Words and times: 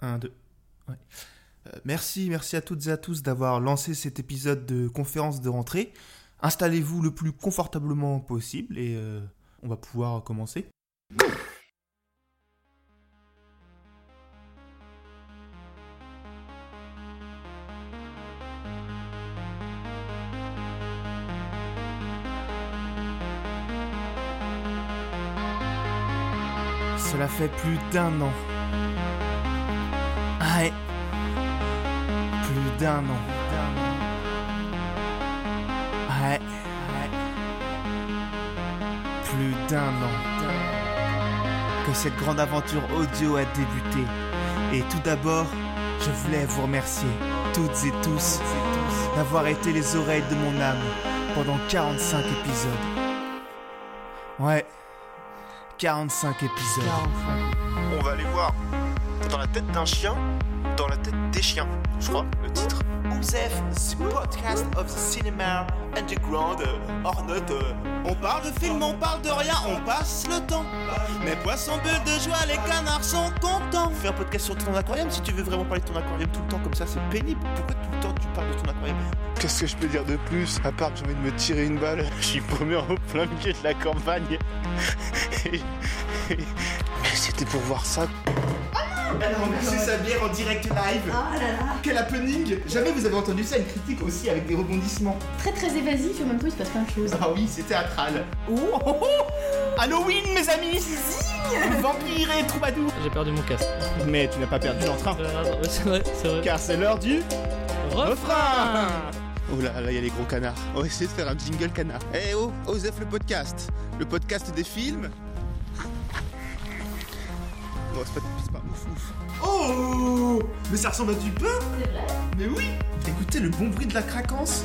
1, 0.00 0.18
2. 0.18 0.32
Ouais. 0.88 0.94
Euh, 1.66 1.70
merci, 1.84 2.28
merci 2.30 2.56
à 2.56 2.60
toutes 2.60 2.86
et 2.86 2.90
à 2.90 2.96
tous 2.96 3.22
d'avoir 3.22 3.60
lancé 3.60 3.94
cet 3.94 4.18
épisode 4.18 4.66
de 4.66 4.88
conférence 4.88 5.40
de 5.40 5.48
rentrée. 5.48 5.92
Installez-vous 6.42 7.02
le 7.02 7.10
plus 7.10 7.32
confortablement 7.32 8.18
possible 8.20 8.78
et 8.78 8.94
euh, 8.96 9.20
on 9.62 9.68
va 9.68 9.76
pouvoir 9.76 10.22
commencer. 10.24 10.66
Cela 27.12 27.26
fait 27.28 27.48
plus 27.48 27.76
d'un 27.92 28.20
an. 28.20 28.49
D'un 32.80 33.00
an. 33.00 33.20
Ouais. 36.08 36.40
ouais. 36.40 37.10
Plus 39.24 39.54
d'un 39.68 39.88
an. 39.88 40.16
Que 41.86 41.92
cette 41.92 42.16
grande 42.16 42.40
aventure 42.40 42.82
audio 42.96 43.36
a 43.36 43.44
débuté. 43.44 44.06
Et 44.72 44.80
tout 44.90 45.00
d'abord, 45.04 45.46
je 46.00 46.10
voulais 46.10 46.46
vous 46.46 46.62
remercier, 46.62 47.08
toutes 47.52 47.84
et 47.84 47.92
tous, 48.02 48.40
d'avoir 49.14 49.46
été 49.46 49.72
les 49.72 49.96
oreilles 49.96 50.24
de 50.30 50.36
mon 50.36 50.60
âme 50.60 50.82
pendant 51.34 51.58
45 51.68 52.18
épisodes. 52.18 52.70
Ouais. 54.38 54.64
45 55.76 56.42
épisodes. 56.42 56.84
On 57.98 58.02
va 58.02 58.12
aller 58.12 58.24
voir 58.32 58.54
dans 59.30 59.38
la 59.38 59.46
tête 59.46 59.66
d'un 59.72 59.84
chien, 59.84 60.14
dans 60.76 60.88
la 60.88 60.96
tête 60.96 61.14
des 61.32 61.42
chiens, 61.42 61.66
je 62.00 62.08
crois, 62.08 62.24
le 62.42 62.50
titre. 62.52 62.78
The 63.20 63.96
podcast 63.98 64.64
of 64.78 64.86
the 64.86 64.98
cinema 64.98 65.66
underground, 65.94 66.62
or 67.04 67.22
not. 67.24 67.50
euh, 67.50 67.72
On 68.06 68.14
parle 68.14 68.50
de 68.50 68.58
film, 68.58 68.82
on 68.82 68.94
parle 68.94 69.20
de 69.20 69.28
rien, 69.28 69.52
on 69.68 69.78
passe 69.84 70.24
le 70.28 70.40
temps. 70.46 70.64
Mais 71.22 71.36
poissons 71.36 71.76
bulles 71.84 72.02
de 72.06 72.18
joie, 72.22 72.38
les 72.48 72.56
canards 72.68 73.04
sont 73.04 73.30
contents. 73.42 73.90
Fais 74.00 74.08
un 74.08 74.12
podcast 74.12 74.46
sur 74.46 74.56
ton 74.56 74.74
aquarium 74.74 75.10
si 75.10 75.20
tu 75.20 75.32
veux 75.32 75.42
vraiment 75.42 75.64
parler 75.66 75.82
de 75.82 75.88
ton 75.88 75.96
aquarium 75.96 76.30
tout 76.30 76.40
le 76.40 76.48
temps 76.48 76.60
comme 76.60 76.72
ça, 76.74 76.86
c'est 76.86 77.00
pénible. 77.10 77.40
Pourquoi 77.56 77.74
tout 77.74 77.90
le 77.92 78.00
temps 78.00 78.14
tu 78.18 78.26
parles 78.28 78.48
de 78.48 78.54
ton 78.54 78.70
aquarium 78.70 78.96
Qu'est-ce 79.38 79.60
que 79.60 79.66
je 79.66 79.76
peux 79.76 79.88
dire 79.88 80.04
de 80.06 80.16
plus 80.16 80.58
À 80.64 80.72
part 80.72 80.90
que 80.94 81.00
j'ai 81.00 81.04
envie 81.04 81.14
de 81.14 81.20
me 81.20 81.32
tirer 81.32 81.66
une 81.66 81.78
balle, 81.78 82.06
je 82.20 82.24
suis 82.24 82.40
paumé 82.40 82.76
au 82.76 82.94
plein 83.12 83.26
milieu 83.26 83.52
de 83.52 83.58
la 83.64 83.74
campagne. 83.74 84.38
Et- 85.44 85.56
et- 86.32 86.38
Mais 87.02 87.08
c'était 87.14 87.44
pour 87.44 87.60
voir 87.62 87.84
ça. 87.84 88.06
Elle 89.22 89.34
a 89.34 89.38
remercié 89.38 89.78
sa 89.78 89.96
bière 89.98 90.22
en 90.22 90.28
direct 90.28 90.64
live. 90.64 91.02
Oh 91.08 91.34
là 91.34 91.40
là 91.52 91.58
Quel 91.82 91.96
happening 91.98 92.56
Jamais 92.68 92.90
vous 92.92 93.04
avez 93.06 93.16
entendu 93.16 93.44
ça, 93.44 93.58
une 93.58 93.66
critique 93.66 94.02
aussi 94.02 94.28
avec 94.30 94.46
des 94.46 94.54
rebondissements. 94.54 95.16
Très 95.38 95.52
très 95.52 95.76
évasif, 95.76 96.20
en 96.22 96.26
même 96.26 96.38
temps 96.38 96.46
il 96.46 96.52
se 96.52 96.56
passe 96.56 96.68
plein 96.68 96.82
de 96.82 96.90
choses. 96.90 97.18
Ah 97.20 97.28
oui, 97.34 97.46
c'est 97.50 97.62
théâtral. 97.66 98.24
Oh, 98.50 98.54
oh, 98.86 98.96
oh 99.02 99.06
Halloween, 99.78 100.24
mes 100.34 100.48
amis 100.48 100.78
Zing 100.78 101.80
Vampire 101.80 102.28
et 102.38 102.46
troubadour 102.46 102.90
J'ai 103.02 103.10
perdu 103.10 103.32
mon 103.32 103.42
casque. 103.42 103.66
Mais 104.06 104.28
tu 104.28 104.38
n'as 104.38 104.46
pas 104.46 104.58
perdu 104.58 104.86
l'entrain, 104.86 105.16
Euh, 105.20 105.52
ouais, 105.54 105.68
c'est 105.68 105.82
vrai, 105.84 106.02
c'est 106.20 106.28
vrai. 106.28 106.40
car 106.42 106.58
c'est 106.58 106.76
l'heure 106.76 106.98
du 106.98 107.20
refrain 107.92 108.86
Oh 109.52 109.60
là 109.60 109.80
là, 109.80 109.90
il 109.90 109.94
y 109.96 109.98
a 109.98 110.00
les 110.00 110.10
gros 110.10 110.22
canards. 110.24 110.54
On 110.76 110.80
va 110.80 110.86
essayer 110.86 111.06
de 111.06 111.12
faire 111.12 111.28
un 111.28 111.36
jingle 111.36 111.70
canard. 111.70 111.98
Eh 112.14 112.34
oh, 112.34 112.52
Osef 112.68 113.00
le 113.00 113.06
podcast. 113.06 113.68
Le 113.98 114.04
podcast 114.04 114.54
des 114.54 114.62
films. 114.62 115.10
Non, 118.00 118.06
c'est 118.06 118.20
pas, 118.20 118.26
c'est 118.42 118.52
pas 118.52 118.62
ouf 118.66 118.86
ouf. 118.90 119.12
Oh 119.46 120.42
Mais 120.70 120.76
ça 120.78 120.88
ressemble 120.88 121.12
à 121.12 121.14
du 121.16 121.30
pain 121.32 121.44
C'est 121.78 121.90
vrai 121.90 122.06
Mais 122.38 122.46
oui 122.46 122.64
Écoutez 123.06 123.40
le 123.40 123.50
bon 123.50 123.68
bruit 123.68 123.84
de 123.84 123.92
la 123.92 124.00
craquance 124.00 124.64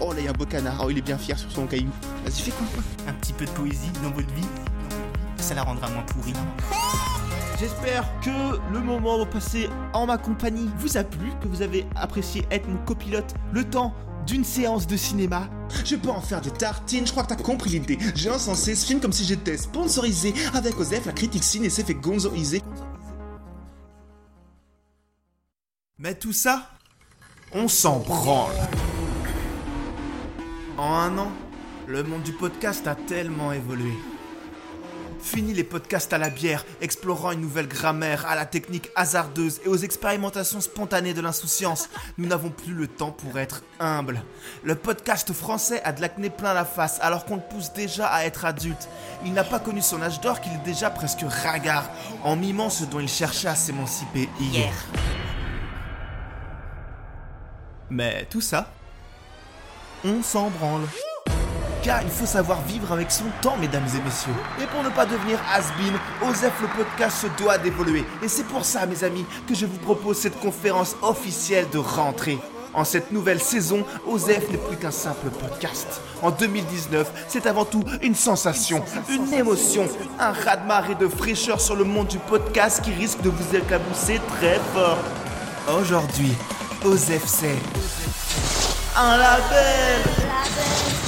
Oh 0.00 0.12
là, 0.12 0.18
il 0.18 0.24
y 0.24 0.26
a 0.26 0.30
un 0.30 0.34
beau 0.34 0.46
canard. 0.46 0.82
Oh, 0.84 0.90
il 0.90 0.98
est 0.98 1.02
bien 1.02 1.16
fier 1.16 1.38
sur 1.38 1.50
son 1.50 1.66
caillou. 1.66 1.90
Vas-y, 2.24 2.42
fais 2.42 2.50
quoi 2.50 2.66
Un 3.06 3.12
petit 3.12 3.32
peu 3.32 3.44
de 3.44 3.50
poésie 3.50 3.90
dans 4.02 4.10
votre 4.10 4.32
vie, 4.34 4.46
ça 5.38 5.54
la 5.54 5.62
rendra 5.62 5.88
moins 5.90 6.02
pourrie. 6.02 6.32
J'espère 7.58 8.04
que 8.20 8.58
le 8.72 8.80
moment 8.80 9.24
passé 9.24 9.70
en 9.94 10.06
ma 10.06 10.18
compagnie 10.18 10.68
vous 10.78 10.96
a 10.96 11.04
plu, 11.04 11.30
que 11.40 11.48
vous 11.48 11.62
avez 11.62 11.86
apprécié 11.94 12.46
être 12.50 12.68
mon 12.68 12.78
copilote 12.78 13.32
le 13.52 13.64
temps 13.64 13.94
d'une 14.26 14.44
séance 14.44 14.86
de 14.86 14.96
cinéma. 14.96 15.48
Je 15.84 15.96
peux 15.96 16.10
en 16.10 16.20
faire 16.20 16.40
des 16.40 16.50
tartines, 16.50 17.06
je 17.06 17.12
crois 17.12 17.22
que 17.22 17.28
t'as 17.28 17.36
compris 17.42 17.70
l'idée. 17.70 17.98
J'ai 18.14 18.30
encensé 18.30 18.74
ce 18.74 18.86
film 18.86 19.00
comme 19.00 19.12
si 19.12 19.24
j'étais 19.24 19.56
sponsorisé 19.56 20.34
avec 20.54 20.78
Osef, 20.78 21.06
la 21.06 21.12
critique 21.12 21.44
ciné 21.44 21.70
s'est 21.70 21.84
fait 21.84 21.94
gonzoiser. 21.94 22.62
Mais 25.98 26.14
tout 26.14 26.32
ça, 26.32 26.70
on 27.52 27.68
s'en 27.68 28.00
branle. 28.00 28.54
En 30.76 30.94
un 30.94 31.18
an, 31.18 31.32
le 31.86 32.02
monde 32.02 32.22
du 32.22 32.32
podcast 32.32 32.86
a 32.86 32.94
tellement 32.94 33.52
évolué. 33.52 33.92
Fini 35.26 35.52
les 35.52 35.64
podcasts 35.64 36.12
à 36.12 36.18
la 36.18 36.30
bière, 36.30 36.64
explorant 36.80 37.32
une 37.32 37.40
nouvelle 37.40 37.66
grammaire, 37.66 38.24
à 38.26 38.36
la 38.36 38.46
technique 38.46 38.92
hasardeuse 38.94 39.60
et 39.64 39.68
aux 39.68 39.76
expérimentations 39.76 40.60
spontanées 40.60 41.14
de 41.14 41.20
l'insouciance. 41.20 41.90
Nous 42.16 42.28
n'avons 42.28 42.50
plus 42.50 42.72
le 42.72 42.86
temps 42.86 43.10
pour 43.10 43.36
être 43.36 43.64
humbles. 43.80 44.22
Le 44.62 44.76
podcast 44.76 45.32
français 45.32 45.82
a 45.82 45.92
de 45.92 46.00
l'acné 46.00 46.30
plein 46.30 46.54
la 46.54 46.64
face 46.64 47.00
alors 47.02 47.24
qu'on 47.24 47.34
le 47.34 47.42
pousse 47.42 47.72
déjà 47.72 48.06
à 48.06 48.24
être 48.24 48.44
adulte. 48.44 48.88
Il 49.24 49.32
n'a 49.32 49.42
pas 49.42 49.58
connu 49.58 49.82
son 49.82 50.00
âge 50.00 50.20
d'or 50.20 50.40
qu'il 50.40 50.52
est 50.52 50.64
déjà 50.64 50.90
presque 50.90 51.24
ringard, 51.42 51.90
en 52.22 52.36
mimant 52.36 52.70
ce 52.70 52.84
dont 52.84 53.00
il 53.00 53.08
cherchait 53.08 53.48
à 53.48 53.56
s'émanciper 53.56 54.28
hier. 54.38 54.72
Mais 57.90 58.26
tout 58.30 58.40
ça, 58.40 58.72
on 60.04 60.22
s'en 60.22 60.50
branle. 60.50 60.86
Il 62.02 62.10
faut 62.10 62.26
savoir 62.26 62.60
vivre 62.62 62.90
avec 62.90 63.12
son 63.12 63.26
temps, 63.40 63.56
mesdames 63.58 63.86
et 63.96 64.04
messieurs. 64.04 64.32
Et 64.60 64.66
pour 64.66 64.82
ne 64.82 64.90
pas 64.90 65.06
devenir 65.06 65.38
has-been, 65.54 65.94
Osef 66.28 66.52
le 66.60 66.66
podcast 66.66 67.18
se 67.22 67.26
doit 67.40 67.58
d'évoluer. 67.58 68.04
Et 68.24 68.28
c'est 68.28 68.42
pour 68.44 68.64
ça, 68.64 68.86
mes 68.86 69.04
amis, 69.04 69.24
que 69.48 69.54
je 69.54 69.66
vous 69.66 69.78
propose 69.78 70.18
cette 70.18 70.38
conférence 70.40 70.96
officielle 71.00 71.66
de 71.70 71.78
rentrée. 71.78 72.38
En 72.74 72.82
cette 72.84 73.12
nouvelle 73.12 73.40
saison, 73.40 73.84
Osef 74.04 74.50
n'est 74.50 74.58
plus 74.58 74.76
qu'un 74.76 74.90
simple 74.90 75.28
podcast. 75.30 76.00
En 76.22 76.32
2019, 76.32 77.08
c'est 77.28 77.46
avant 77.46 77.64
tout 77.64 77.84
une 78.02 78.16
sensation, 78.16 78.82
une 79.08 79.32
émotion, 79.32 79.88
un 80.18 80.32
raz-de-marée 80.32 80.96
de 80.96 81.06
fraîcheur 81.06 81.60
sur 81.60 81.76
le 81.76 81.84
monde 81.84 82.08
du 82.08 82.18
podcast 82.18 82.82
qui 82.82 82.92
risque 82.92 83.20
de 83.22 83.30
vous 83.30 83.56
éclabousser 83.56 84.20
très 84.40 84.58
fort. 84.74 84.98
Aujourd'hui, 85.78 86.32
Osef 86.84 87.22
c'est 87.26 87.56
un 88.96 89.16
label. 89.18 91.05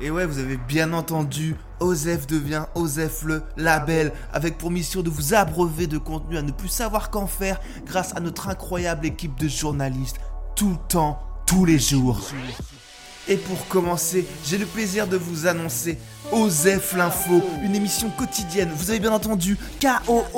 Et 0.00 0.10
ouais, 0.10 0.26
vous 0.26 0.38
avez 0.38 0.56
bien 0.56 0.92
entendu, 0.92 1.54
Osef 1.78 2.26
devient 2.26 2.64
Osef 2.74 3.22
le 3.22 3.44
label, 3.56 4.12
avec 4.32 4.58
pour 4.58 4.72
mission 4.72 5.02
de 5.02 5.10
vous 5.10 5.34
abreuver 5.34 5.86
de 5.86 5.98
contenu 5.98 6.36
à 6.36 6.42
ne 6.42 6.50
plus 6.50 6.68
savoir 6.68 7.10
qu'en 7.10 7.28
faire 7.28 7.60
grâce 7.84 8.16
à 8.16 8.20
notre 8.20 8.48
incroyable 8.48 9.06
équipe 9.06 9.38
de 9.38 9.46
journalistes, 9.46 10.18
tout 10.56 10.70
le 10.70 10.88
temps, 10.88 11.20
tous 11.46 11.64
les 11.64 11.78
jours. 11.78 12.20
Et 13.28 13.36
pour 13.36 13.66
commencer, 13.68 14.26
j'ai 14.46 14.58
le 14.58 14.66
plaisir 14.66 15.06
de 15.06 15.16
vous 15.16 15.46
annoncer 15.46 15.98
Osef 16.32 16.94
l'info, 16.96 17.42
une 17.62 17.74
émission 17.76 18.10
quotidienne, 18.10 18.70
vous 18.76 18.90
avez 18.90 18.98
bien 18.98 19.12
entendu, 19.12 19.56
K-O-O-T-I-D-I-N. 19.80 20.32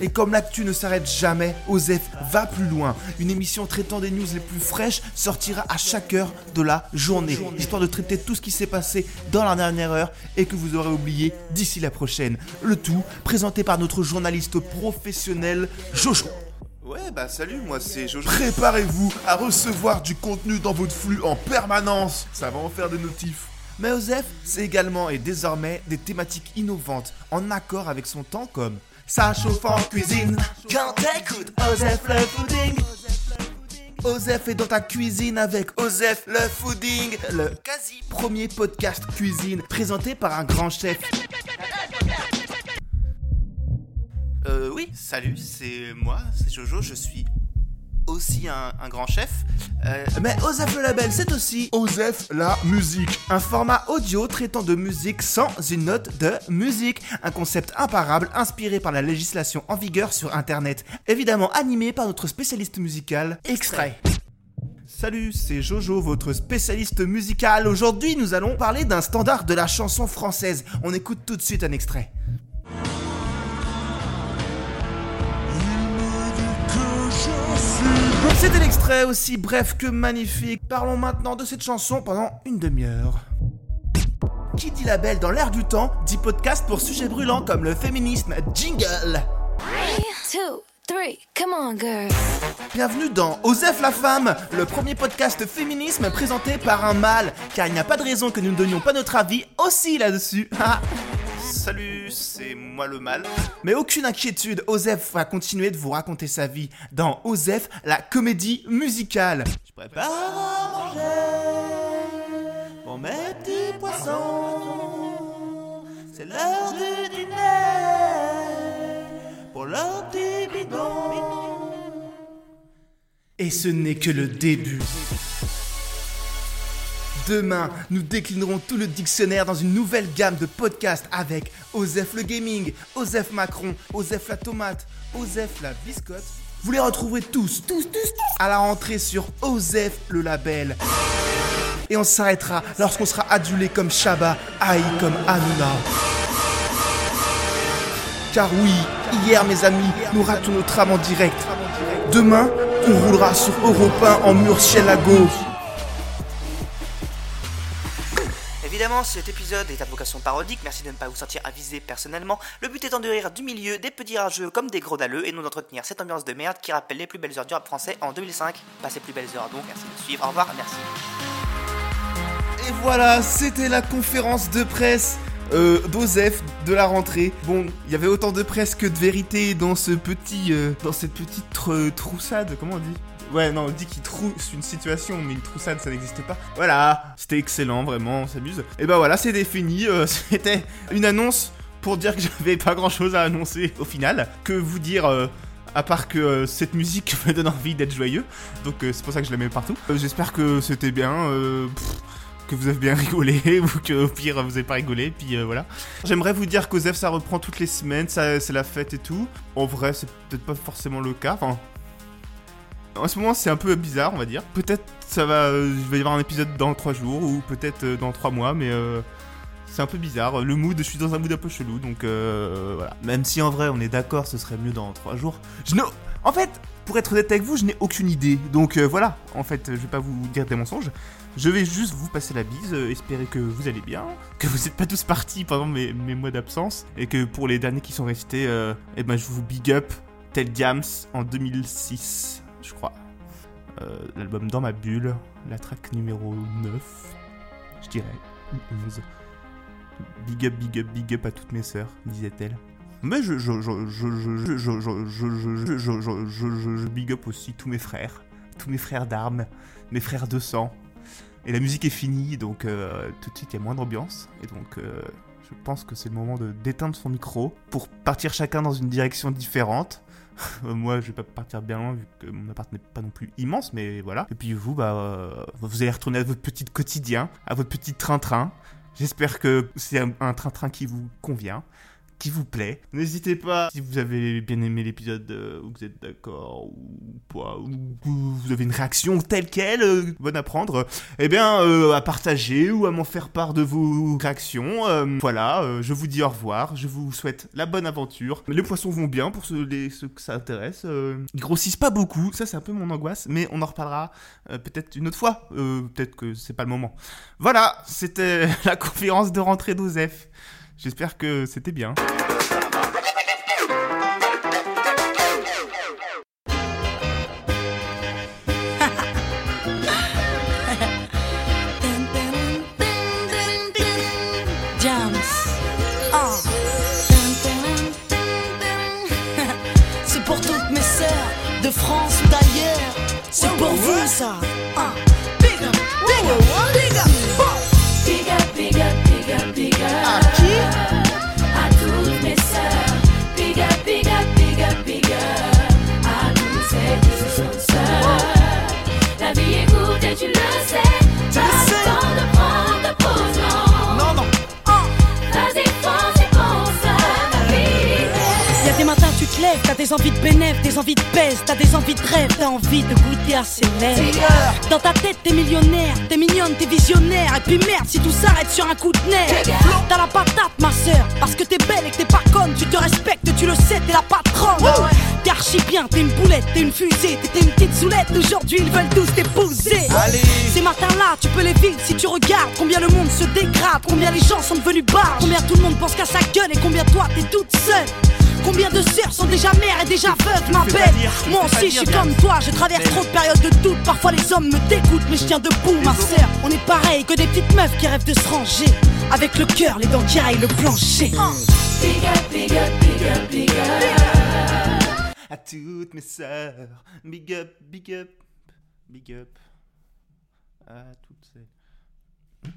Et 0.00 0.08
comme 0.08 0.32
l'actu 0.32 0.64
ne 0.64 0.72
s'arrête 0.72 1.08
jamais, 1.08 1.54
Osef 1.68 2.02
va 2.30 2.46
plus 2.46 2.66
loin. 2.66 2.94
Une 3.18 3.30
émission 3.30 3.66
traitant 3.66 4.00
des 4.00 4.10
news 4.10 4.26
les 4.34 4.40
plus 4.40 4.60
fraîches 4.60 5.00
sortira 5.14 5.64
à 5.68 5.76
chaque 5.78 6.12
heure 6.14 6.32
de 6.54 6.62
la 6.62 6.88
journée, 6.92 7.38
histoire 7.58 7.80
de 7.80 7.86
traiter 7.86 8.18
tout 8.18 8.34
ce 8.34 8.40
qui 8.40 8.50
s'est 8.50 8.66
passé 8.66 9.06
dans 9.32 9.44
la 9.44 9.56
dernière 9.56 9.92
heure 9.92 10.12
et 10.36 10.44
que 10.44 10.56
vous 10.56 10.76
aurez 10.76 10.90
oublié 10.90 11.32
d'ici 11.52 11.80
la 11.80 11.90
prochaine. 11.90 12.36
Le 12.62 12.76
tout 12.76 13.02
présenté 13.24 13.64
par 13.64 13.78
notre 13.78 14.02
journaliste 14.02 14.58
professionnel 14.58 15.68
Jojo. 15.94 16.26
Ouais, 16.90 17.12
bah 17.12 17.28
salut, 17.28 17.60
moi 17.60 17.78
c'est 17.78 18.08
Jojo. 18.08 18.28
Préparez-vous 18.28 19.12
à 19.24 19.36
recevoir 19.36 20.02
du 20.02 20.16
contenu 20.16 20.58
dans 20.58 20.72
votre 20.72 20.92
flux 20.92 21.22
en 21.22 21.36
permanence. 21.36 22.26
Ça 22.32 22.50
va 22.50 22.58
en 22.58 22.68
faire 22.68 22.90
des 22.90 22.98
notifs. 22.98 23.46
Mais 23.78 23.92
Osef, 23.92 24.24
c'est 24.42 24.64
également 24.64 25.08
et 25.08 25.18
désormais 25.18 25.82
des 25.86 25.98
thématiques 25.98 26.50
innovantes, 26.56 27.14
en 27.30 27.48
accord 27.52 27.88
avec 27.88 28.08
son 28.08 28.24
temps 28.24 28.46
comme 28.52 28.76
ça 29.06 29.32
chauffe 29.32 29.64
en 29.64 29.80
cuisine 29.82 30.36
quand 30.68 30.92
t'écoutes 30.94 31.52
Osef 31.72 32.00
le 32.08 32.18
fooding. 32.22 32.74
Osef 34.02 34.48
est 34.48 34.54
dans 34.56 34.66
ta 34.66 34.80
cuisine 34.80 35.38
avec 35.38 35.80
Osef 35.80 36.24
le 36.26 36.40
fooding, 36.40 37.16
le 37.30 37.50
quasi 37.62 38.00
premier 38.08 38.48
podcast 38.48 39.06
cuisine 39.14 39.62
présenté 39.62 40.16
par 40.16 40.36
un 40.36 40.42
grand 40.42 40.70
chef. 40.70 40.98
Oui, 44.80 44.88
salut, 44.94 45.36
c'est 45.36 45.92
moi, 45.94 46.20
c'est 46.34 46.48
Jojo, 46.48 46.80
je 46.80 46.94
suis 46.94 47.26
aussi 48.06 48.48
un, 48.48 48.72
un 48.80 48.88
grand 48.88 49.06
chef. 49.06 49.44
Euh, 49.84 50.06
mais 50.22 50.34
Osef 50.42 50.74
le 50.74 50.80
label, 50.80 51.12
c'est 51.12 51.30
aussi 51.32 51.68
Osef 51.72 52.28
la 52.30 52.56
musique. 52.64 53.20
un 53.28 53.40
format 53.40 53.84
audio 53.88 54.26
traitant 54.26 54.62
de 54.62 54.74
musique 54.74 55.20
sans 55.20 55.48
une 55.70 55.84
note 55.84 56.16
de 56.16 56.32
musique. 56.48 57.02
Un 57.22 57.30
concept 57.30 57.74
imparable 57.76 58.30
inspiré 58.32 58.80
par 58.80 58.90
la 58.90 59.02
législation 59.02 59.64
en 59.68 59.76
vigueur 59.76 60.14
sur 60.14 60.34
Internet. 60.34 60.86
Évidemment 61.06 61.50
animé 61.52 61.92
par 61.92 62.06
notre 62.06 62.26
spécialiste 62.26 62.78
musical, 62.78 63.38
Extrait. 63.44 64.00
Salut, 64.86 65.34
c'est 65.34 65.60
Jojo, 65.60 66.00
votre 66.00 66.32
spécialiste 66.32 67.00
musical. 67.00 67.68
Aujourd'hui, 67.68 68.16
nous 68.16 68.32
allons 68.32 68.56
parler 68.56 68.86
d'un 68.86 69.02
standard 69.02 69.44
de 69.44 69.52
la 69.52 69.66
chanson 69.66 70.06
française. 70.06 70.64
On 70.82 70.94
écoute 70.94 71.18
tout 71.26 71.36
de 71.36 71.42
suite 71.42 71.64
un 71.64 71.72
extrait. 71.72 72.10
C'était 78.40 78.58
l'extrait 78.58 79.04
aussi 79.04 79.36
bref 79.36 79.76
que 79.76 79.86
magnifique. 79.86 80.66
Parlons 80.66 80.96
maintenant 80.96 81.36
de 81.36 81.44
cette 81.44 81.62
chanson 81.62 82.00
pendant 82.00 82.30
une 82.46 82.58
demi-heure. 82.58 83.18
Qui 84.56 84.70
dit 84.70 84.84
label 84.84 85.18
dans 85.18 85.30
l'air 85.30 85.50
du 85.50 85.62
temps, 85.62 85.92
dit 86.06 86.16
podcast 86.16 86.64
pour 86.66 86.80
sujets 86.80 87.06
brûlants 87.06 87.42
comme 87.42 87.64
le 87.64 87.74
féminisme. 87.74 88.34
Jingle 88.54 89.20
two, 90.32 90.62
three, 90.88 91.18
come 91.34 91.52
on, 91.52 91.76
girl. 91.76 92.08
Bienvenue 92.72 93.10
dans 93.10 93.38
Osef 93.42 93.82
la 93.82 93.90
femme, 93.90 94.34
le 94.56 94.64
premier 94.64 94.94
podcast 94.94 95.44
féminisme 95.44 96.10
présenté 96.10 96.56
par 96.56 96.86
un 96.86 96.94
mâle, 96.94 97.34
car 97.54 97.66
il 97.66 97.74
n'y 97.74 97.78
a 97.78 97.84
pas 97.84 97.98
de 97.98 98.04
raison 98.04 98.30
que 98.30 98.40
nous 98.40 98.52
ne 98.52 98.56
donnions 98.56 98.80
pas 98.80 98.94
notre 98.94 99.16
avis 99.16 99.44
aussi 99.58 99.98
là-dessus. 99.98 100.48
Salut, 101.50 102.10
c'est 102.10 102.54
moi 102.54 102.86
le 102.86 103.00
mâle. 103.00 103.24
Mais 103.64 103.74
aucune 103.74 104.04
inquiétude, 104.04 104.62
Osef 104.68 105.12
va 105.12 105.24
continuer 105.24 105.70
de 105.70 105.76
vous 105.76 105.90
raconter 105.90 106.28
sa 106.28 106.46
vie 106.46 106.70
dans 106.92 107.20
Osef, 107.24 107.68
la 107.84 107.96
comédie 108.00 108.64
musicale. 108.68 109.44
Je 109.66 109.72
prépare 109.72 110.10
à 110.10 110.70
manger 110.78 111.00
pour 112.84 112.98
mes 112.98 113.10
petits 113.42 113.78
poissons. 113.80 114.14
C'est 116.12 116.24
l'heure 116.24 116.72
du 116.72 117.16
dîner 117.16 117.34
pour 119.52 119.66
leur 119.66 120.08
petit 120.10 120.46
bidon. 120.52 121.70
Et 123.38 123.50
ce 123.50 123.68
n'est 123.68 123.96
que 123.96 124.10
le 124.10 124.28
début. 124.28 124.78
Demain, 127.30 127.70
nous 127.90 128.02
déclinerons 128.02 128.58
tout 128.58 128.76
le 128.76 128.88
dictionnaire 128.88 129.46
dans 129.46 129.54
une 129.54 129.72
nouvelle 129.72 130.12
gamme 130.16 130.34
de 130.34 130.46
podcasts 130.46 131.04
avec 131.12 131.52
Osef 131.72 132.14
le 132.14 132.22
Gaming, 132.22 132.72
Osef 132.96 133.30
Macron, 133.30 133.76
Osef 133.94 134.28
la 134.28 134.36
Tomate, 134.36 134.84
Osef 135.14 135.62
la 135.62 135.70
Biscotte. 135.86 136.24
Vous 136.64 136.72
les 136.72 136.80
retrouverez 136.80 137.22
tous, 137.22 137.62
tous, 137.64 137.84
tous, 137.84 138.12
à 138.40 138.48
la 138.48 138.58
rentrée 138.58 138.98
sur 138.98 139.26
Osef 139.42 139.92
le 140.08 140.22
label. 140.22 140.76
Et 141.88 141.96
on 141.96 142.02
s'arrêtera 142.02 142.64
lorsqu'on 142.80 143.06
sera 143.06 143.24
adulé 143.30 143.68
comme 143.68 143.92
Shabba, 143.92 144.36
haï 144.60 144.82
comme 144.98 145.14
Hanouna. 145.28 145.70
Car 148.34 148.50
oui, 148.60 148.74
hier 149.24 149.44
mes 149.44 149.64
amis, 149.64 149.92
nous 150.14 150.24
ratons 150.24 150.50
notre 150.50 150.80
âme 150.80 150.90
en 150.90 150.98
direct. 150.98 151.38
Demain, 152.10 152.50
on 152.88 152.98
roulera 153.06 153.32
sur 153.34 153.54
Europe 153.62 154.02
1 154.02 154.14
en 154.24 154.34
murcielago. 154.34 155.28
Cet 159.04 159.28
épisode 159.28 159.70
est 159.70 159.80
à 159.80 159.84
vocation 159.84 160.18
parodique, 160.18 160.58
merci 160.64 160.82
de 160.82 160.88
ne 160.88 160.94
pas 160.94 161.08
vous 161.08 161.14
sentir 161.14 161.40
avisé 161.44 161.80
personnellement. 161.80 162.38
Le 162.60 162.68
but 162.68 162.84
étant 162.84 162.98
de 163.00 163.08
rire 163.08 163.30
du 163.30 163.42
milieu, 163.42 163.78
des 163.78 163.90
petits 163.90 164.18
rageux 164.18 164.50
comme 164.50 164.68
des 164.68 164.80
gros 164.80 164.96
dalleux 164.96 165.26
et 165.26 165.32
non 165.32 165.42
d'entretenir 165.42 165.84
cette 165.84 166.00
ambiance 166.00 166.24
de 166.24 166.32
merde 166.32 166.56
qui 166.60 166.72
rappelle 166.72 166.98
les 166.98 167.06
plus 167.06 167.18
belles 167.18 167.38
heures 167.38 167.46
du 167.46 167.54
rap 167.54 167.66
français 167.66 167.96
en 168.00 168.12
2005. 168.12 168.56
Pas 168.82 168.90
ces 168.90 169.00
plus 169.00 169.12
belles 169.12 169.28
heures 169.36 169.48
donc, 169.52 169.62
merci 169.66 169.84
de 169.96 170.02
suivre, 170.02 170.24
au 170.24 170.28
revoir, 170.28 170.48
merci. 170.56 170.74
Et 172.68 172.72
voilà, 172.82 173.22
c'était 173.22 173.68
la 173.68 173.80
conférence 173.80 174.50
de 174.50 174.64
presse 174.64 175.18
euh, 175.52 175.80
d'Osef 175.88 176.42
de 176.66 176.74
la 176.74 176.86
rentrée. 176.86 177.32
Bon, 177.44 177.66
il 177.86 177.92
y 177.92 177.94
avait 177.94 178.06
autant 178.08 178.32
de 178.32 178.42
presse 178.42 178.74
que 178.74 178.86
de 178.86 178.98
vérité 178.98 179.54
dans 179.54 179.76
ce 179.76 179.92
petit, 179.92 180.48
euh, 180.52 180.72
dans 180.82 180.92
cette 180.92 181.14
petite 181.14 181.44
tr- 181.54 181.92
troussade, 181.94 182.56
comment 182.58 182.74
on 182.74 182.80
dit? 182.80 182.96
Ouais, 183.32 183.52
non, 183.52 183.66
on 183.66 183.70
dit 183.70 183.86
qu'il 183.86 184.02
trousse 184.02 184.52
une 184.52 184.62
situation, 184.62 185.16
mais 185.22 185.34
une 185.34 185.40
troussade, 185.40 185.80
ça 185.80 185.88
n'existe 185.90 186.20
pas. 186.22 186.36
Voilà, 186.56 187.14
c'était 187.16 187.38
excellent, 187.38 187.84
vraiment, 187.84 188.22
on 188.22 188.26
s'amuse. 188.26 188.64
Et 188.78 188.86
ben 188.86 188.96
voilà, 188.96 189.16
c'était 189.16 189.44
fini. 189.44 189.86
euh, 189.86 190.04
c'était 190.30 190.64
une 190.90 191.04
annonce 191.04 191.52
pour 191.80 191.96
dire 191.96 192.16
que 192.16 192.22
j'avais 192.22 192.56
pas 192.56 192.74
grand 192.74 192.88
chose 192.88 193.14
à 193.14 193.22
annoncer 193.22 193.72
au 193.78 193.84
final. 193.84 194.28
Que 194.42 194.52
vous 194.52 194.80
dire 194.80 195.04
euh, 195.06 195.28
à 195.76 195.84
part 195.84 196.08
que 196.08 196.18
euh, 196.18 196.46
cette 196.46 196.74
musique 196.74 197.14
me 197.26 197.32
donne 197.32 197.46
envie 197.46 197.76
d'être 197.76 197.94
joyeux. 197.94 198.24
Donc 198.64 198.74
c'est 198.80 199.02
pour 199.04 199.12
ça 199.12 199.20
que 199.20 199.26
je 199.26 199.32
la 199.32 199.36
mets 199.38 199.48
partout. 199.48 199.76
J'espère 199.94 200.32
que 200.32 200.60
c'était 200.60 200.90
bien. 200.90 201.12
que 202.48 202.54
vous 202.56 202.66
avez 202.66 202.78
bien 202.78 202.94
rigolé 202.96 203.60
ou 203.60 203.68
que 203.84 203.92
au 204.04 204.08
pire 204.08 204.42
vous 204.42 204.54
avez 204.54 204.64
pas 204.64 204.74
rigolé 204.74 205.12
puis 205.16 205.40
voilà. 205.40 205.66
J'aimerais 206.04 206.32
vous 206.32 206.46
dire 206.46 206.68
qu'Osef 206.68 206.96
ça 206.96 207.08
reprend 207.10 207.38
toutes 207.38 207.60
les 207.60 207.68
semaines, 207.68 208.08
c'est 208.08 208.50
la 208.50 208.64
fête 208.64 208.92
et 208.92 208.98
tout. 208.98 209.28
En 209.54 209.66
vrai 209.66 209.92
c'est 209.92 210.08
peut-être 210.28 210.44
pas 210.44 210.56
forcément 210.56 211.00
le 211.00 211.12
cas. 211.12 211.34
Enfin, 211.40 211.58
en 213.00 213.08
ce 213.08 213.18
moment 213.18 213.34
c'est 213.34 213.50
un 213.50 213.56
peu 213.56 213.74
bizarre 213.74 214.12
on 214.14 214.18
va 214.18 214.26
dire. 214.26 214.42
Peut-être 214.54 214.84
ça 215.06 215.24
va, 215.26 215.46
euh, 215.46 215.74
il 215.76 215.90
va 215.90 215.96
y 215.96 216.00
avoir 216.00 216.14
un 216.14 216.20
épisode 216.20 216.56
dans 216.56 216.74
3 216.74 216.92
jours 216.92 217.22
ou 217.22 217.42
peut-être 217.48 217.84
euh, 217.84 217.96
dans 217.96 218.12
3 218.12 218.30
mois 218.30 218.54
mais 218.54 218.70
euh, 218.70 219.00
c'est 219.66 219.82
un 219.82 219.86
peu 219.86 219.98
bizarre. 219.98 220.42
Le 220.42 220.56
mood, 220.56 220.76
je 220.76 220.82
suis 220.82 220.98
dans 220.98 221.14
un 221.14 221.18
mood 221.18 221.32
un 221.32 221.36
peu 221.36 221.48
chelou 221.48 221.78
donc 221.78 222.04
voilà. 222.04 222.96
Même 223.02 223.24
si 223.24 223.42
en 223.42 223.50
vrai 223.50 223.68
on 223.68 223.80
est 223.80 223.88
d'accord 223.88 224.26
ce 224.26 224.38
serait 224.38 224.56
mieux 224.56 224.72
dans 224.72 224.92
3 224.92 225.16
jours. 225.16 225.38
Je 225.64 225.74
En 226.24 226.32
fait, 226.32 226.50
pour 226.84 226.98
être 226.98 227.12
honnête 227.12 227.30
avec 227.30 227.42
vous, 227.42 227.56
je 227.56 227.64
n'ai 227.64 227.76
aucune 227.80 228.08
idée. 228.08 228.38
Donc 228.52 228.78
voilà, 228.78 229.16
en 229.34 229.44
fait, 229.44 229.66
je 229.66 229.76
vais 229.76 229.88
pas 229.88 230.00
vous 230.00 230.26
dire 230.32 230.44
des 230.44 230.56
mensonges. 230.56 230.90
Je 231.36 231.48
vais 231.48 231.64
juste 231.64 231.94
vous 231.94 232.08
passer 232.08 232.34
la 232.34 232.42
bise, 232.42 232.74
espérer 232.74 233.24
que 233.24 233.38
vous 233.38 233.68
allez 233.68 233.80
bien, 233.80 234.04
que 234.40 234.48
vous 234.48 234.58
n'êtes 234.64 234.74
pas 234.74 234.86
tous 234.86 235.04
partis 235.04 235.44
pendant 235.44 235.66
mes, 235.66 235.92
mois 235.92 236.32
d'absence, 236.32 236.86
et 236.96 237.06
que 237.06 237.24
pour 237.24 237.46
les 237.46 237.60
derniers 237.60 237.80
qui 237.80 237.92
sont 237.92 238.04
restés, 238.04 238.48
eh 238.96 239.02
ben, 239.04 239.16
je 239.16 239.26
vous 239.26 239.42
big 239.42 239.70
up 239.70 239.92
tel 240.32 240.50
Diams 240.50 240.82
en 241.14 241.22
2006, 241.22 242.42
je 242.62 242.74
crois. 242.74 242.92
Euh, 243.80 243.98
L'album 244.16 244.50
Dans 244.50 244.60
ma 244.60 244.72
bulle, 244.72 245.14
la 245.48 245.58
track 245.58 245.92
numéro 245.92 246.34
9, 246.62 247.14
je 247.82 247.88
dirais, 247.88 248.06
ou 248.52 248.56
11. 248.86 249.00
Big 250.26 250.46
up, 250.46 250.54
big 250.54 250.78
up, 250.80 250.86
big 250.92 251.14
up 251.14 251.26
à 251.26 251.30
toutes 251.30 251.52
mes 251.52 251.62
sœurs, 251.62 251.88
disait-elle. 252.06 252.56
Mais 253.02 253.22
je, 253.22 253.34
big 256.88 257.12
up 257.12 257.26
aussi 257.26 257.54
tous 257.54 257.68
mes 257.68 257.78
frères, 257.78 258.22
tous 258.58 258.68
mes 258.68 258.76
frères 258.76 259.06
d'armes, 259.06 259.46
mes 259.90 260.00
frères 260.00 260.28
de 260.28 260.38
sang. 260.38 260.72
Et 261.46 261.52
la 261.52 261.60
musique 261.60 261.86
est 261.86 261.90
finie, 261.90 262.36
donc 262.36 262.66
euh, 262.66 263.10
tout 263.22 263.30
de 263.30 263.38
suite 263.38 263.54
il 263.54 263.56
y 263.56 263.58
a 263.58 263.62
moins 263.62 263.74
d'ambiance. 263.74 264.28
Et 264.42 264.46
donc 264.46 264.76
euh, 264.76 265.00
je 265.48 265.54
pense 265.64 265.84
que 265.84 265.94
c'est 265.94 266.10
le 266.10 266.14
moment 266.14 266.36
de 266.36 266.52
d'éteindre 266.52 266.94
son 266.94 267.08
micro 267.08 267.54
pour 267.70 267.88
partir 267.88 268.34
chacun 268.34 268.60
dans 268.60 268.72
une 268.72 268.88
direction 268.88 269.30
différente. 269.30 270.02
Euh, 270.64 270.74
Moi 270.74 271.00
je 271.00 271.06
vais 271.08 271.12
pas 271.12 271.22
partir 271.22 271.62
bien 271.62 271.78
loin 271.78 271.92
vu 271.94 272.06
que 272.18 272.26
mon 272.26 272.50
appart 272.50 272.70
n'est 272.72 272.78
pas 272.78 273.02
non 273.02 273.10
plus 273.10 273.30
immense, 273.38 273.72
mais 273.72 274.00
voilà. 274.00 274.26
Et 274.30 274.34
puis 274.34 274.52
vous, 274.52 274.74
bah, 274.74 274.92
euh, 274.94 275.44
vous 275.60 275.82
allez 275.82 275.90
retourner 275.90 276.18
à 276.18 276.22
votre 276.24 276.40
petit 276.40 276.64
quotidien, 276.64 277.28
à 277.46 277.54
votre 277.54 277.68
petit 277.68 277.94
train-train. 277.94 278.52
J'espère 278.98 279.38
que 279.38 279.70
c'est 279.76 279.98
un- 280.00 280.12
un 280.20 280.34
train-train 280.34 280.68
qui 280.68 280.84
vous 280.86 281.08
convient 281.22 281.62
qui 282.20 282.30
vous 282.30 282.44
plaît. 282.44 282.82
N'hésitez 282.92 283.34
pas, 283.34 283.70
si 283.72 283.80
vous 283.80 283.98
avez 283.98 284.42
bien 284.42 284.60
aimé 284.60 284.84
l'épisode, 284.84 285.28
euh, 285.30 285.60
ou 285.62 285.72
vous 285.76 285.84
êtes 285.84 286.00
d'accord, 286.02 286.66
ou 286.66 287.18
pas, 287.32 287.56
ou 287.56 287.70
vous 288.04 288.52
avez 288.52 288.62
une 288.62 288.70
réaction 288.70 289.18
telle 289.20 289.48
qu'elle, 289.48 289.82
euh, 289.82 290.14
bonne 290.20 290.36
à 290.36 290.42
prendre, 290.42 290.86
eh 291.18 291.28
bien, 291.28 291.62
euh, 291.62 291.92
à 291.92 292.02
partager 292.02 292.70
ou 292.70 292.84
à 292.84 292.90
m'en 292.90 293.04
faire 293.04 293.30
part 293.30 293.54
de 293.54 293.62
vos 293.62 294.18
réactions. 294.18 294.86
Euh, 294.86 295.18
voilà, 295.20 295.80
je 295.80 295.94
vous 295.94 296.06
dis 296.06 296.22
au 296.22 296.28
revoir, 296.28 296.76
je 296.76 296.86
vous 296.86 297.10
souhaite 297.10 297.48
la 297.54 297.64
bonne 297.64 297.86
aventure. 297.86 298.44
Les 298.48 298.62
poissons 298.62 298.90
vont 298.90 299.06
bien 299.06 299.30
pour 299.30 299.46
ceux, 299.46 299.66
que 299.66 300.20
ça 300.20 300.34
intéresse. 300.34 300.84
ils 300.84 301.40
grossissent 301.40 301.76
pas 301.76 301.90
beaucoup, 301.90 302.32
ça 302.32 302.44
c'est 302.44 302.56
un 302.56 302.60
peu 302.60 302.72
mon 302.72 302.90
angoisse, 302.90 303.26
mais 303.30 303.48
on 303.50 303.62
en 303.62 303.66
reparlera 303.66 304.12
peut-être 304.46 304.94
une 304.96 305.08
autre 305.08 305.16
fois. 305.16 305.48
Peut-être 305.50 306.16
que 306.16 306.34
c'est 306.34 306.52
pas 306.52 306.64
le 306.64 306.68
moment. 306.68 306.94
Voilà, 307.38 307.78
c'était 307.86 308.46
la 308.66 308.76
conférence 308.76 309.32
de 309.32 309.40
rentrée 309.40 309.74
d'Osef. 309.74 310.28
J'espère 310.82 311.18
que 311.18 311.44
c'était 311.44 311.72
bien. 311.72 311.94
Jams. 324.80 325.12
Ah. 326.14 326.30
C'est 330.06 330.24
pour 330.24 330.40
toutes 330.40 330.70
mes 330.70 330.80
sœurs 330.80 331.08
de 331.62 331.68
France 331.68 332.22
ou 332.24 332.28
d'ailleurs. 332.28 332.80
C'est 333.30 333.54
pour 333.58 333.68
vous 333.68 334.06
ça. 334.06 334.36
Ah. 334.74 334.94
Big 335.40 335.62
up, 335.62 335.76
big 336.06 336.30
up, 336.30 336.72
big 336.72 336.96
up. 336.96 337.29
T'as 359.62 359.74
des 359.74 359.92
envies 359.92 360.10
de 360.10 360.18
bénéf, 360.18 360.60
des 360.62 360.78
envies 360.78 360.94
de 360.94 361.02
pèse, 361.12 361.38
t'as 361.44 361.54
des 361.54 361.74
envies 361.74 361.94
de 361.94 362.00
rêve, 362.00 362.28
t'as 362.38 362.46
envie 362.46 362.82
de 362.82 362.94
goûter 362.94 363.34
à 363.34 363.44
ses 363.44 363.62
lèvres. 363.80 364.02
Dans 364.70 364.78
ta 364.78 364.92
tête, 364.92 365.16
t'es 365.22 365.32
millionnaire, 365.32 365.94
t'es 366.08 366.16
mignonne, 366.16 366.54
t'es 366.58 366.66
visionnaire. 366.66 367.34
Et 367.36 367.40
puis 367.40 367.58
merde, 367.66 367.86
si 367.86 367.98
tout 368.00 368.12
s'arrête 368.12 368.50
sur 368.50 368.66
un 368.68 368.74
coup 368.74 368.92
de 368.92 369.10
nerf. 369.10 369.42
T'as 369.88 369.98
la 369.98 370.06
patate, 370.06 370.52
ma 370.60 370.70
sœur, 370.70 371.06
parce 371.18 371.34
que 371.34 371.44
t'es 371.44 371.58
belle 371.58 371.86
et 371.86 371.90
que 371.90 371.96
t'es 371.96 372.04
pas 372.04 372.22
conne. 372.32 372.54
Tu 372.58 372.66
te 372.66 372.76
respectes, 372.76 373.28
tu 373.36 373.46
le 373.46 373.54
sais, 373.54 373.80
t'es 373.86 373.92
la 373.92 374.02
patronne. 374.02 374.64
T'es 375.24 375.30
archi 375.30 375.58
bien, 375.68 375.86
t'es 375.88 376.00
une 376.00 376.08
boulette, 376.08 376.44
t'es 376.54 376.60
une 376.60 376.72
fusée, 376.72 377.18
t'étais 377.22 377.40
une 377.40 377.50
petite 377.50 377.76
soulette. 377.76 378.08
Aujourd'hui, 378.16 378.58
ils 378.60 378.70
veulent 378.70 378.88
tous 378.94 379.12
t'épouser. 379.14 379.88
Ces 380.52 380.62
matins-là, 380.62 381.16
tu 381.20 381.28
peux 381.28 381.42
les 381.42 381.54
vivre 381.54 381.78
si 381.84 381.94
tu 381.94 382.06
regardes 382.06 382.50
combien 382.58 382.80
le 382.80 382.88
monde 382.88 383.10
se 383.10 383.24
dégrade, 383.24 383.82
combien 383.88 384.10
les 384.10 384.20
gens 384.20 384.40
sont 384.42 384.54
devenus 384.54 384.84
barres, 384.86 385.16
combien 385.20 385.40
tout 385.42 385.56
le 385.56 385.62
monde 385.62 385.78
pense 385.78 385.94
qu'à 385.94 386.06
sa 386.06 386.20
gueule 386.34 386.50
et 386.52 386.58
combien 386.58 386.84
toi 386.84 387.06
t'es 387.14 387.22
toute 387.22 387.50
seule. 387.56 387.86
Combien 388.44 388.70
de 388.70 388.82
sœurs 388.82 389.12
sont 389.12 389.26
déjà 389.26 389.52
mères 389.54 389.80
et 389.82 389.84
déjà 389.84 390.08
veuves, 390.24 390.50
ma 390.52 390.64
belle 390.64 391.10
Moi 391.30 391.44
aussi, 391.44 391.70
je 391.70 391.78
suis 391.78 391.86
comme 391.86 392.14
toi, 392.16 392.38
je 392.40 392.50
traverse 392.50 392.82
Mais- 392.84 392.90
trop 392.90 393.02
de 393.04 393.08
périodes 393.08 393.40
de 393.40 393.50
doute. 393.62 393.82
Parfois 393.84 394.12
les 394.12 394.32
hommes 394.32 394.46
me 394.46 394.68
dégoûtent, 394.68 395.08
mais 395.10 395.16
je 395.16 395.24
tiens 395.24 395.38
debout, 395.38 395.80
ma 395.84 395.94
sœur. 395.94 396.28
On 396.44 396.50
est 396.50 396.64
pareil 396.66 397.04
que 397.04 397.14
des 397.14 397.26
petites 397.26 397.54
meufs 397.54 397.76
qui 397.78 397.86
rêvent 397.86 398.04
de 398.04 398.14
se 398.14 398.28
ranger. 398.28 398.66
Avec 399.12 399.36
le 399.38 399.46
cœur, 399.46 399.78
les 399.78 399.86
dents 399.86 400.04
qui 400.04 400.20
raillent 400.20 400.38
le 400.38 400.48
plancher. 400.48 401.12
Hein. 401.18 401.32
À 405.28 405.36
toutes 405.36 405.94
mes 405.94 406.00
sœurs, 406.00 406.68
big 407.04 407.32
up, 407.32 407.54
big 407.60 407.92
up, 407.92 408.10
big 408.88 409.12
up. 409.12 409.38
À 410.66 410.84
toutes 411.06 411.24
ces. 411.32 412.50